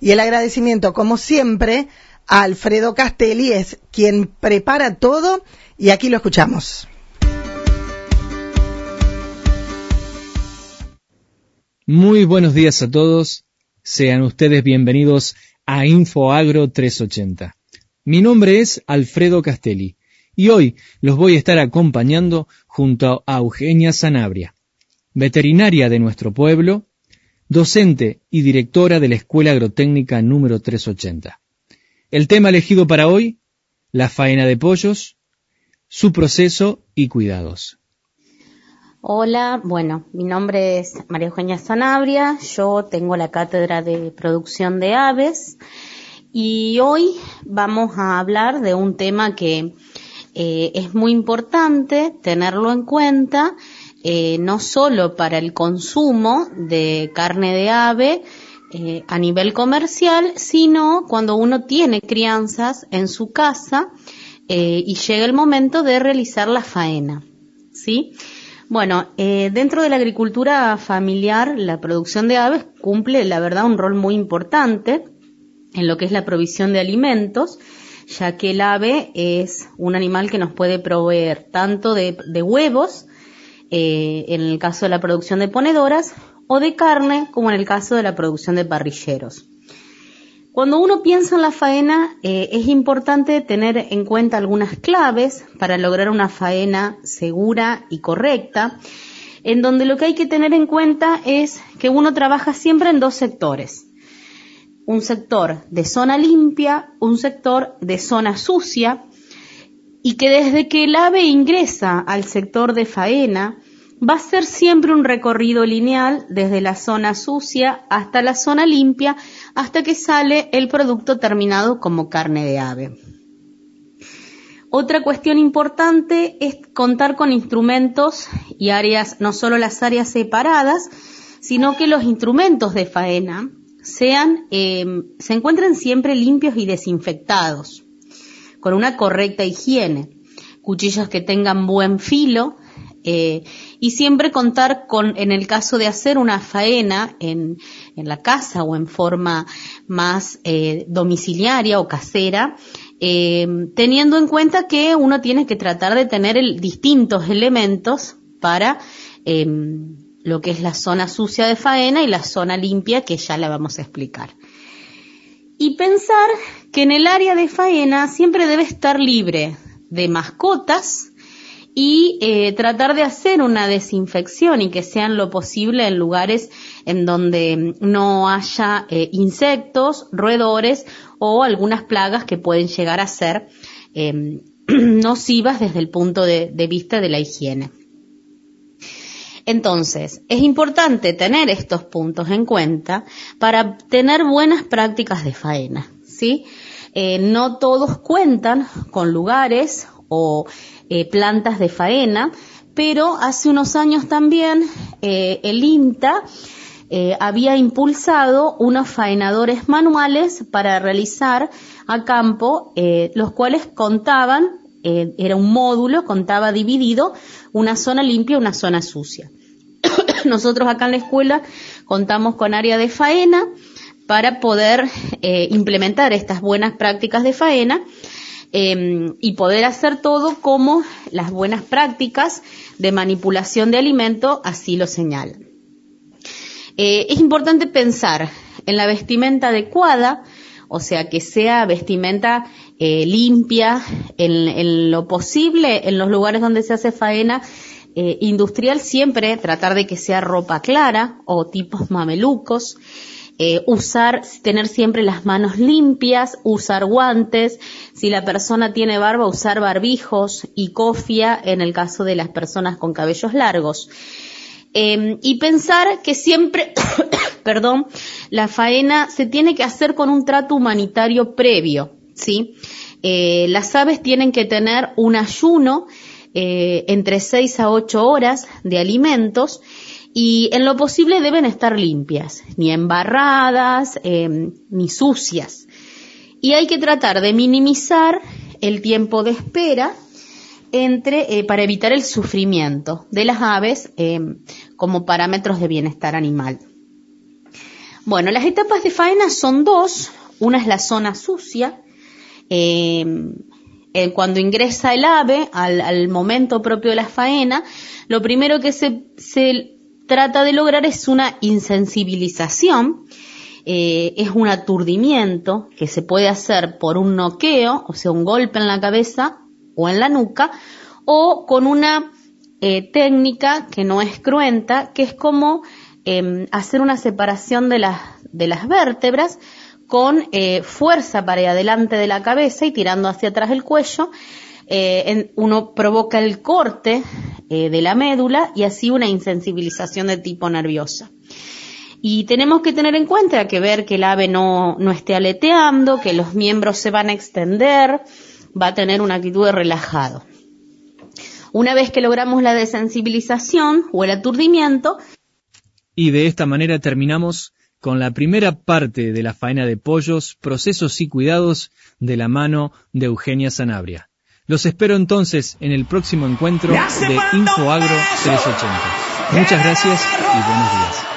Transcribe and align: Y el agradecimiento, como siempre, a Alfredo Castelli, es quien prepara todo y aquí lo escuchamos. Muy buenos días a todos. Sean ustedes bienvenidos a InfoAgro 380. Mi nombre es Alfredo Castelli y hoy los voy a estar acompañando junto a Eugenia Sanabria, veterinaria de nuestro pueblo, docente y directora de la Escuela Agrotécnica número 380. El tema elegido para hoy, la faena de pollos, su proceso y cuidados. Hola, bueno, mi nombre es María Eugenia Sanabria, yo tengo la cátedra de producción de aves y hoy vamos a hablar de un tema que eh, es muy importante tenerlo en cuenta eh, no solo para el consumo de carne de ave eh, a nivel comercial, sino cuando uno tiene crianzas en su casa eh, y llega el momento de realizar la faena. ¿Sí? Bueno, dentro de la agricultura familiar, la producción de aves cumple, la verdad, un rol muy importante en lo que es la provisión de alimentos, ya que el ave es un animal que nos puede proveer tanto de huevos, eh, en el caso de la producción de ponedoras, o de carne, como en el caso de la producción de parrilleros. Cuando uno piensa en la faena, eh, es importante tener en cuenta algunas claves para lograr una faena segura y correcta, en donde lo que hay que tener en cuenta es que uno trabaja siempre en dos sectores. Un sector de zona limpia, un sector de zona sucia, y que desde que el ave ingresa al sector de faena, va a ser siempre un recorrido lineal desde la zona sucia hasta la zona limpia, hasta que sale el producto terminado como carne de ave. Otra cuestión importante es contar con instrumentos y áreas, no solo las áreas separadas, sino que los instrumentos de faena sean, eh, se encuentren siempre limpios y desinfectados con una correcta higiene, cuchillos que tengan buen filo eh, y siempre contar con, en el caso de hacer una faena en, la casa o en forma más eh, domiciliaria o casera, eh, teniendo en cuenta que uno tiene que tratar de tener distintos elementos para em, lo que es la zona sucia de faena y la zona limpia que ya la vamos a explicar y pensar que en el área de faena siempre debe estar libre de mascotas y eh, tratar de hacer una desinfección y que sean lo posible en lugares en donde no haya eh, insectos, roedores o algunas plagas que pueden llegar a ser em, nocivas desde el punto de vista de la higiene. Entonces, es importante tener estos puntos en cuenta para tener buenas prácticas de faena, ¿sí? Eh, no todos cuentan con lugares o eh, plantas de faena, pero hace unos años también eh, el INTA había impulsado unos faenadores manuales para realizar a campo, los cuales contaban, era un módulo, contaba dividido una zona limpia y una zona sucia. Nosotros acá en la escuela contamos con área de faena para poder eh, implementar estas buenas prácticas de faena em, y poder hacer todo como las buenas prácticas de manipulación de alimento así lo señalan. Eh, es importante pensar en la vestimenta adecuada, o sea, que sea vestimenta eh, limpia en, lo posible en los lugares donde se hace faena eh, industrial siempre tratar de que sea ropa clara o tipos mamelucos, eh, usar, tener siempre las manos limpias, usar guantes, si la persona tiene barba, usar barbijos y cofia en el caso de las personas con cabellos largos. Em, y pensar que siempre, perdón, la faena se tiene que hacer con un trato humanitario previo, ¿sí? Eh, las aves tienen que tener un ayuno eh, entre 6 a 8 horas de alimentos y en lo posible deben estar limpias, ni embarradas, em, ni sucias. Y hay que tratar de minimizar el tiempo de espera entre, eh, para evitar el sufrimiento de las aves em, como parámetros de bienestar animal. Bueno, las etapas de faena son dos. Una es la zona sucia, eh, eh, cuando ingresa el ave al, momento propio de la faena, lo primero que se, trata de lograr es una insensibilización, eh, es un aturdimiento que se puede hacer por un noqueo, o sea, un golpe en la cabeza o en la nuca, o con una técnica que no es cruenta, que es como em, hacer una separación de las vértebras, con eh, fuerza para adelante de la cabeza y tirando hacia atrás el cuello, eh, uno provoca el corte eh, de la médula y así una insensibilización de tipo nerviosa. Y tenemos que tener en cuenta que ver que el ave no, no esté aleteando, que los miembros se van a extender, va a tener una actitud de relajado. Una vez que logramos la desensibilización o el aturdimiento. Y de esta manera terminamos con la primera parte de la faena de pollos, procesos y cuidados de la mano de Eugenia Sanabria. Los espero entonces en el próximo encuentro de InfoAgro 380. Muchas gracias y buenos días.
Y 0.00 0.12
el 0.12 0.20
agradecimiento, 0.20 0.92
como 0.92 1.18
siempre, 1.18 1.88
a 2.26 2.42
Alfredo 2.42 2.94
Castelli, 2.94 3.52
es 3.52 3.78
quien 3.92 4.26
prepara 4.26 4.94
todo 4.94 5.44
y 5.76 5.90
aquí 5.90 6.08
lo 6.08 6.16
escuchamos. 6.16 6.88
Muy 11.86 12.24
buenos 12.24 12.54
días 12.54 12.80
a 12.82 12.90
todos. 12.90 13.44
Sean 13.82 14.22
ustedes 14.22 14.62
bienvenidos 14.62 15.34
a 15.66 15.86
InfoAgro 15.86 16.70
380. 16.70 17.56
Mi 18.04 18.22
nombre 18.22 18.60
es 18.60 18.82
Alfredo 18.86 19.42
Castelli 19.42 19.96
y 20.34 20.48
hoy 20.48 20.76
los 21.00 21.16
voy 21.16 21.34
a 21.34 21.38
estar 21.38 21.58
acompañando 21.58 22.48
junto 22.66 23.22
a 23.26 23.38
Eugenia 23.38 23.92
Sanabria, 23.92 24.54
veterinaria 25.12 25.88
de 25.88 25.98
nuestro 25.98 26.32
pueblo, 26.32 26.86
docente 27.50 28.20
y 28.30 28.42
directora 28.42 29.00
de 29.00 29.08
la 29.08 29.16
Escuela 29.16 29.50
Agrotécnica 29.50 30.22
número 30.22 30.60
380. 30.60 31.40
El 32.12 32.28
tema 32.28 32.48
elegido 32.48 32.86
para 32.86 33.08
hoy, 33.08 33.40
la 33.90 34.08
faena 34.08 34.46
de 34.46 34.56
pollos, 34.56 35.16
su 35.88 36.12
proceso 36.12 36.84
y 36.94 37.08
cuidados. 37.08 37.80
Hola, 39.00 39.60
bueno, 39.64 40.06
mi 40.12 40.22
nombre 40.22 40.78
es 40.78 40.94
María 41.08 41.26
Eugenia 41.26 41.58
Sanabria, 41.58 42.38
yo 42.56 42.84
tengo 42.84 43.16
la 43.16 43.32
cátedra 43.32 43.82
de 43.82 44.12
producción 44.12 44.78
de 44.78 44.94
aves 44.94 45.58
y 46.32 46.78
hoy 46.78 47.16
vamos 47.44 47.98
a 47.98 48.20
hablar 48.20 48.60
de 48.60 48.74
un 48.74 48.96
tema 48.96 49.34
que 49.34 49.74
eh, 50.34 50.70
es 50.76 50.94
muy 50.94 51.10
importante 51.10 52.14
tenerlo 52.22 52.70
en 52.70 52.84
cuenta 52.84 53.56
eh, 54.02 54.38
no 54.38 54.60
solo 54.60 55.14
para 55.14 55.36
el 55.36 55.52
consumo 55.52 56.48
de 56.56 57.10
carne 57.14 57.54
de 57.54 57.68
ave 57.68 58.22
eh, 58.72 59.04
a 59.08 59.18
nivel 59.18 59.52
comercial, 59.52 60.32
sino 60.36 61.04
cuando 61.06 61.34
uno 61.34 61.64
tiene 61.64 62.00
crianzas 62.00 62.86
en 62.90 63.08
su 63.08 63.30
casa 63.32 63.92
eh, 64.48 64.82
y 64.86 64.94
llega 64.94 65.26
el 65.26 65.34
momento 65.34 65.82
de 65.82 65.98
realizar 65.98 66.48
la 66.48 66.62
faena. 66.62 67.22
¿Sí? 67.74 68.12
Bueno, 68.68 69.08
dentro 69.16 69.82
de 69.82 69.88
la 69.88 69.96
agricultura 69.96 70.76
familiar, 70.76 71.54
la 71.56 71.80
producción 71.80 72.28
de 72.28 72.36
aves 72.36 72.66
cumple, 72.80 73.24
la 73.24 73.40
verdad, 73.40 73.64
un 73.64 73.78
rol 73.78 73.96
muy 73.96 74.14
importante 74.14 75.04
en 75.74 75.88
lo 75.88 75.96
que 75.96 76.04
es 76.04 76.12
la 76.12 76.24
provisión 76.24 76.72
de 76.72 76.78
alimentos, 76.78 77.58
ya 78.06 78.36
que 78.36 78.52
el 78.52 78.60
ave 78.60 79.10
es 79.14 79.68
un 79.76 79.96
animal 79.96 80.30
que 80.30 80.38
nos 80.38 80.52
puede 80.52 80.78
proveer 80.78 81.48
tanto 81.50 81.94
de 81.94 82.42
huevos, 82.44 83.06
eh, 83.70 84.24
en 84.28 84.40
el 84.40 84.58
caso 84.58 84.86
de 84.86 84.90
la 84.90 85.00
producción 85.00 85.38
de 85.38 85.48
ponedoras, 85.48 86.14
o 86.46 86.58
de 86.58 86.74
carne, 86.74 87.28
como 87.30 87.50
en 87.50 87.60
el 87.60 87.64
caso 87.64 87.94
de 87.94 88.02
la 88.02 88.16
producción 88.16 88.56
de 88.56 88.64
parrilleros. 88.64 89.46
Cuando 90.52 90.80
uno 90.80 91.00
piensa 91.00 91.36
en 91.36 91.42
la 91.42 91.52
faena, 91.52 92.16
eh, 92.24 92.48
es 92.50 92.66
importante 92.66 93.40
tener 93.40 93.78
en 93.78 94.04
cuenta 94.04 94.36
algunas 94.36 94.76
claves 94.80 95.44
para 95.60 95.78
lograr 95.78 96.10
una 96.10 96.28
faena 96.28 96.98
segura 97.04 97.86
y 97.88 98.00
correcta, 98.00 98.80
en 99.44 99.62
donde 99.62 99.84
lo 99.84 99.96
que 99.96 100.06
hay 100.06 100.14
que 100.14 100.26
tener 100.26 100.52
en 100.52 100.66
cuenta 100.66 101.20
es 101.24 101.62
que 101.78 101.88
uno 101.88 102.12
trabaja 102.14 102.52
siempre 102.52 102.90
en 102.90 102.98
dos 102.98 103.14
sectores. 103.14 103.86
Un 104.86 105.02
sector 105.02 105.58
de 105.70 105.84
zona 105.84 106.18
limpia, 106.18 106.94
un 106.98 107.16
sector 107.16 107.76
de 107.80 107.98
zona 107.98 108.36
sucia, 108.36 109.04
y 110.02 110.14
que 110.14 110.28
desde 110.30 110.68
que 110.68 110.84
el 110.84 110.96
ave 110.96 111.22
ingresa 111.22 111.98
al 111.98 112.24
sector 112.24 112.72
de 112.72 112.86
faena, 112.86 113.58
va 114.02 114.14
a 114.14 114.18
ser 114.18 114.44
siempre 114.44 114.92
un 114.92 115.04
recorrido 115.04 115.66
lineal 115.66 116.24
desde 116.30 116.60
la 116.60 116.74
zona 116.74 117.14
sucia 117.14 117.84
hasta 117.90 118.22
la 118.22 118.34
zona 118.34 118.64
limpia, 118.64 119.16
hasta 119.54 119.82
que 119.82 119.94
sale 119.94 120.48
el 120.52 120.68
producto 120.68 121.18
terminado 121.18 121.80
como 121.80 122.08
carne 122.08 122.44
de 122.46 122.58
ave. 122.58 122.98
Otra 124.70 125.02
cuestión 125.02 125.36
importante 125.36 126.36
es 126.40 126.56
contar 126.72 127.16
con 127.16 127.32
instrumentos 127.32 128.28
y 128.58 128.70
áreas, 128.70 129.16
no 129.20 129.32
solo 129.32 129.58
las 129.58 129.82
áreas 129.82 130.08
separadas, 130.08 130.88
sino 131.40 131.76
que 131.76 131.88
los 131.88 132.04
instrumentos 132.04 132.72
de 132.72 132.86
faena 132.86 133.50
sean, 133.82 134.46
eh, 134.50 134.86
se 135.18 135.34
encuentren 135.34 135.74
siempre 135.74 136.14
limpios 136.14 136.56
y 136.56 136.66
desinfectados 136.66 137.84
con 138.60 138.74
una 138.74 138.96
correcta 138.96 139.44
higiene, 139.44 140.10
cuchillos 140.62 141.08
que 141.08 141.20
tengan 141.20 141.66
buen 141.66 141.98
filo 141.98 142.56
eh, 143.02 143.44
y 143.78 143.92
siempre 143.92 144.30
contar 144.30 144.86
con, 144.86 145.16
en 145.16 145.32
el 145.32 145.46
caso 145.46 145.78
de 145.78 145.86
hacer 145.86 146.18
una 146.18 146.38
faena 146.38 147.16
en, 147.18 147.56
la 147.96 148.20
casa 148.20 148.62
o 148.62 148.76
en 148.76 148.86
forma 148.86 149.46
más 149.86 150.38
eh, 150.44 150.84
domiciliaria 150.88 151.80
o 151.80 151.88
casera, 151.88 152.56
eh, 153.00 153.46
teniendo 153.74 154.18
en 154.18 154.28
cuenta 154.28 154.66
que 154.66 154.96
uno 154.96 155.22
tiene 155.22 155.46
que 155.46 155.56
tratar 155.56 155.94
de 155.94 156.04
tener 156.04 156.36
distintos 156.60 157.30
elementos 157.30 158.16
para 158.40 158.78
em, 159.24 159.96
lo 160.22 160.42
que 160.42 160.50
es 160.50 160.60
la 160.60 160.74
zona 160.74 161.08
sucia 161.08 161.46
de 161.46 161.56
faena 161.56 162.02
y 162.02 162.06
la 162.06 162.22
zona 162.22 162.58
limpia 162.58 163.02
que 163.02 163.16
ya 163.16 163.38
la 163.38 163.48
vamos 163.48 163.78
a 163.78 163.82
explicar 163.82 164.30
y 165.60 165.76
pensar 165.76 166.30
que 166.72 166.80
en 166.80 166.90
el 166.90 167.06
área 167.06 167.34
de 167.34 167.46
faena 167.46 168.08
siempre 168.08 168.46
debe 168.46 168.62
estar 168.62 168.98
libre 168.98 169.58
de 169.90 170.08
mascotas 170.08 171.12
y 171.74 172.18
eh, 172.22 172.52
tratar 172.52 172.94
de 172.94 173.02
hacer 173.02 173.42
una 173.42 173.68
desinfección 173.68 174.62
y 174.62 174.70
que 174.70 174.82
sean 174.82 175.18
lo 175.18 175.28
posible 175.28 175.86
en 175.86 175.98
lugares 175.98 176.48
en 176.86 177.04
donde 177.04 177.74
no 177.78 178.30
haya 178.30 178.86
eh, 178.88 179.10
insectos, 179.12 180.06
roedores 180.12 180.86
o 181.18 181.42
algunas 181.42 181.82
plagas 181.82 182.24
que 182.24 182.38
pueden 182.38 182.68
llegar 182.68 182.98
a 182.98 183.06
ser 183.06 183.48
em, 183.92 184.40
nocivas 184.66 185.60
desde 185.60 185.78
el 185.78 185.90
punto 185.90 186.24
de 186.24 186.66
vista 186.70 187.02
de 187.02 187.10
la 187.10 187.20
higiene. 187.20 187.70
Entonces, 189.50 190.22
es 190.28 190.42
importante 190.42 191.12
tener 191.12 191.50
estos 191.50 191.82
puntos 191.82 192.30
en 192.30 192.46
cuenta 192.46 193.04
para 193.40 193.78
tener 193.78 194.22
buenas 194.22 194.62
prácticas 194.62 195.24
de 195.24 195.34
faena, 195.34 195.90
¿sí? 196.04 196.44
Eh, 196.94 197.18
no 197.18 197.58
todos 197.58 197.98
cuentan 197.98 198.68
con 198.92 199.10
lugares 199.12 199.88
o 200.06 200.46
eh, 200.88 201.10
plantas 201.10 201.58
de 201.58 201.68
faena, 201.68 202.30
pero 202.74 203.16
hace 203.16 203.48
unos 203.48 203.74
años 203.74 204.06
también 204.08 204.62
eh, 205.02 205.40
el 205.42 205.64
INTA 205.64 206.22
había 207.20 207.56
impulsado 207.56 208.56
unos 208.58 208.88
faenadores 208.88 209.68
manuales 209.68 210.44
para 210.50 210.80
realizar 210.80 211.48
a 211.86 212.04
campo, 212.04 212.72
los 213.14 213.30
cuales 213.30 213.68
contaban, 213.72 214.58
era 214.82 215.36
un 215.36 215.52
módulo, 215.52 216.04
contaba 216.04 216.50
dividido 216.50 217.12
una 217.52 217.76
zona 217.76 218.02
limpia 218.02 218.34
y 218.34 218.40
una 218.40 218.52
zona 218.52 218.82
sucia. 218.82 219.30
Nosotros 220.24 220.68
acá 220.68 220.86
en 220.86 220.92
la 220.92 220.96
escuela 220.98 221.42
contamos 221.84 222.36
con 222.36 222.54
área 222.54 222.78
de 222.78 222.88
faena 222.88 223.46
para 224.06 224.40
poder 224.40 224.88
eh, 225.22 225.48
implementar 225.50 226.12
estas 226.12 226.40
buenas 226.40 226.76
prácticas 226.76 227.22
de 227.22 227.32
faena 227.32 227.80
em, 228.52 229.14
y 229.20 229.34
poder 229.34 229.64
hacer 229.64 229.98
todo 229.98 230.40
como 230.40 230.82
las 231.12 231.30
buenas 231.30 231.62
prácticas 231.62 232.42
de 232.78 232.92
manipulación 232.92 233.70
de 233.70 233.78
alimento 233.78 234.40
así 234.44 234.76
lo 234.76 234.86
señalan. 234.86 235.46
Eh, 236.76 237.06
es 237.10 237.20
importante 237.20 237.66
pensar 237.66 238.30
en 238.66 238.76
la 238.76 238.86
vestimenta 238.86 239.48
adecuada, 239.48 240.24
o 240.68 240.80
sea, 240.80 241.08
que 241.08 241.20
sea 241.20 241.66
vestimenta 241.66 242.46
eh, 242.78 243.04
limpia 243.06 243.82
en, 244.16 244.90
lo 244.90 245.06
posible 245.06 245.88
en 245.88 245.98
los 245.98 246.08
lugares 246.08 246.40
donde 246.40 246.62
se 246.62 246.72
hace 246.72 246.92
faena 246.92 247.42
eh, 247.94 248.18
industrial 248.20 248.80
siempre 248.80 249.36
tratar 249.36 249.74
de 249.74 249.86
que 249.86 249.96
sea 249.96 250.20
ropa 250.20 250.60
clara 250.60 251.20
o 251.24 251.46
tipos 251.46 251.90
mamelucos, 251.90 252.76
eh, 253.38 253.62
usar, 253.66 254.22
tener 254.42 254.68
siempre 254.68 255.02
las 255.02 255.24
manos 255.24 255.58
limpias, 255.58 256.38
usar 256.42 256.84
guantes, 256.84 257.58
si 257.94 258.10
la 258.10 258.24
persona 258.24 258.74
tiene 258.74 258.98
barba, 258.98 259.26
usar 259.26 259.60
barbijos 259.60 260.46
y 260.54 260.72
cofia 260.72 261.40
en 261.42 261.62
el 261.62 261.72
caso 261.72 262.04
de 262.04 262.16
las 262.16 262.28
personas 262.28 262.76
con 262.76 262.92
cabellos 262.92 263.32
largos. 263.32 263.88
Em, 264.72 265.18
y 265.22 265.38
pensar 265.38 266.02
que 266.02 266.14
siempre, 266.14 266.74
perdón, 267.42 267.86
la 268.28 268.46
faena 268.46 269.10
se 269.10 269.26
tiene 269.26 269.54
que 269.54 269.64
hacer 269.64 269.94
con 269.94 270.10
un 270.10 270.24
trato 270.24 270.54
humanitario 270.54 271.34
previo, 271.34 271.92
¿sí? 272.14 272.54
Eh, 273.02 273.46
las 273.48 273.74
aves 273.74 274.02
tienen 274.02 274.30
que 274.30 274.44
tener 274.44 274.90
un 274.96 275.16
ayuno 275.16 275.86
eh, 276.34 276.84
entre 276.88 277.20
6 277.20 277.60
a 277.60 277.70
8 277.70 278.06
horas 278.06 278.46
de 278.62 278.78
alimentos 278.78 279.60
y 280.12 280.50
en 280.52 280.64
lo 280.64 280.76
posible 280.76 281.20
deben 281.20 281.44
estar 281.44 281.78
limpias, 281.78 282.42
ni 282.56 282.72
embarradas, 282.72 283.98
em, 284.02 284.52
ni 284.70 284.88
sucias. 284.88 285.66
Y 286.40 286.52
hay 286.52 286.66
que 286.66 286.78
tratar 286.78 287.20
de 287.20 287.32
minimizar 287.32 288.20
el 288.60 288.82
tiempo 288.82 289.22
de 289.22 289.32
espera 289.32 289.92
entre, 290.72 291.38
eh, 291.38 291.44
para 291.44 291.62
evitar 291.62 291.92
el 291.92 292.02
sufrimiento 292.02 293.06
de 293.10 293.24
las 293.24 293.42
aves 293.42 293.92
em, 293.96 294.38
como 294.76 295.04
parámetros 295.04 295.60
de 295.60 295.68
bienestar 295.68 296.14
animal. 296.14 296.58
Bueno, 298.04 298.30
las 298.30 298.44
etapas 298.44 298.82
de 298.82 298.90
faena 298.90 299.30
son 299.30 299.64
dos. 299.64 300.10
Una 300.38 300.58
es 300.58 300.66
la 300.66 300.78
zona 300.78 301.14
sucia, 301.14 301.82
eh, 302.48 303.04
eh, 303.92 304.12
cuando 304.12 304.38
ingresa 304.38 304.94
el 304.94 305.04
ave 305.04 305.48
al, 305.52 306.08
momento 306.08 306.62
propio 306.62 306.90
de 306.90 306.96
la 306.96 307.06
faena, 307.06 307.64
lo 308.08 308.22
primero 308.22 308.60
que 308.60 308.72
se, 308.72 309.76
trata 310.06 310.44
de 310.44 310.52
lograr 310.52 310.86
es 310.86 311.08
una 311.08 311.36
insensibilización, 311.40 313.06
eh, 313.64 314.14
es 314.16 314.30
un 314.30 314.48
aturdimiento 314.48 315.68
que 315.76 315.86
se 315.86 316.02
puede 316.02 316.28
hacer 316.28 316.78
por 316.78 316.98
un 316.98 317.16
noqueo, 317.16 317.84
o 317.86 317.92
sea, 317.92 318.10
un 318.10 318.24
golpe 318.24 318.58
en 318.58 318.66
la 318.66 318.80
cabeza 318.80 319.38
o 319.76 319.88
en 319.88 320.00
la 320.00 320.08
nuca, 320.08 320.50
o 321.04 321.46
con 321.46 321.66
una 321.66 322.12
técnica 322.60 323.68
que 323.70 323.84
no 323.84 324.02
es 324.02 324.20
cruenta, 324.20 324.92
que 324.92 325.02
es 325.02 325.14
como 325.14 325.62
em, 326.04 326.46
hacer 326.52 326.82
una 326.82 326.98
separación 326.98 327.70
de 327.70 327.78
las 327.78 328.68
vértebras, 328.68 329.38
con 329.90 330.28
eh, 330.32 330.62
fuerza 330.62 331.26
para 331.26 331.50
adelante 331.50 331.96
de 331.96 332.06
la 332.06 332.22
cabeza 332.22 332.64
y 332.64 332.70
tirando 332.70 333.08
hacia 333.08 333.28
atrás 333.30 333.50
el 333.50 333.64
cuello, 333.64 334.10
eh, 334.66 335.32
uno 335.34 335.74
provoca 335.74 336.20
el 336.20 336.40
corte 336.40 337.02
eh, 337.50 337.68
de 337.68 337.82
la 337.82 337.96
médula 337.96 338.52
y 338.54 338.62
así 338.62 338.88
una 338.88 339.08
insensibilización 339.08 340.06
de 340.06 340.16
tipo 340.16 340.48
nerviosa. 340.48 341.10
Y 342.00 342.24
tenemos 342.24 342.62
que 342.62 342.72
tener 342.72 342.94
en 342.94 343.04
cuenta 343.04 343.46
que 343.48 343.60
ver 343.60 343.84
que 343.84 343.96
el 343.96 344.04
ave 344.04 344.28
no, 344.28 344.76
no 344.78 344.92
esté 344.92 345.16
aleteando, 345.16 346.00
que 346.00 346.14
los 346.14 346.34
miembros 346.34 346.78
se 346.78 346.90
van 346.90 347.10
a 347.10 347.12
extender, 347.12 348.00
va 348.60 348.68
a 348.68 348.74
tener 348.74 349.02
una 349.02 349.16
actitud 349.16 349.44
de 349.44 349.52
relajado. 349.52 350.24
Una 351.52 351.74
vez 351.74 351.90
que 351.90 352.00
logramos 352.00 352.42
la 352.42 352.54
desensibilización 352.54 353.86
o 353.92 354.04
el 354.04 354.12
aturdimiento. 354.12 354.98
Y 355.96 356.12
de 356.12 356.28
esta 356.28 356.46
manera 356.46 356.78
terminamos 356.78 357.52
con 357.80 357.98
la 357.98 358.10
primera 358.10 358.52
parte 358.52 359.12
de 359.12 359.22
la 359.22 359.34
faena 359.34 359.66
de 359.66 359.76
pollos, 359.76 360.36
procesos 360.40 361.00
y 361.00 361.08
cuidados 361.08 361.72
de 361.98 362.16
la 362.16 362.28
mano 362.28 362.72
de 362.92 363.06
Eugenia 363.06 363.50
Sanabria. 363.50 364.10
Los 364.46 364.66
espero 364.66 364.96
entonces 364.96 365.56
en 365.60 365.72
el 365.72 365.84
próximo 365.84 366.26
encuentro 366.26 366.72
de 366.72 367.18
InfoAgro 367.32 367.96
380. 368.22 368.68
Muchas 369.32 369.64
gracias 369.64 370.02
y 370.02 370.48
buenos 370.48 370.72
días. 370.72 371.09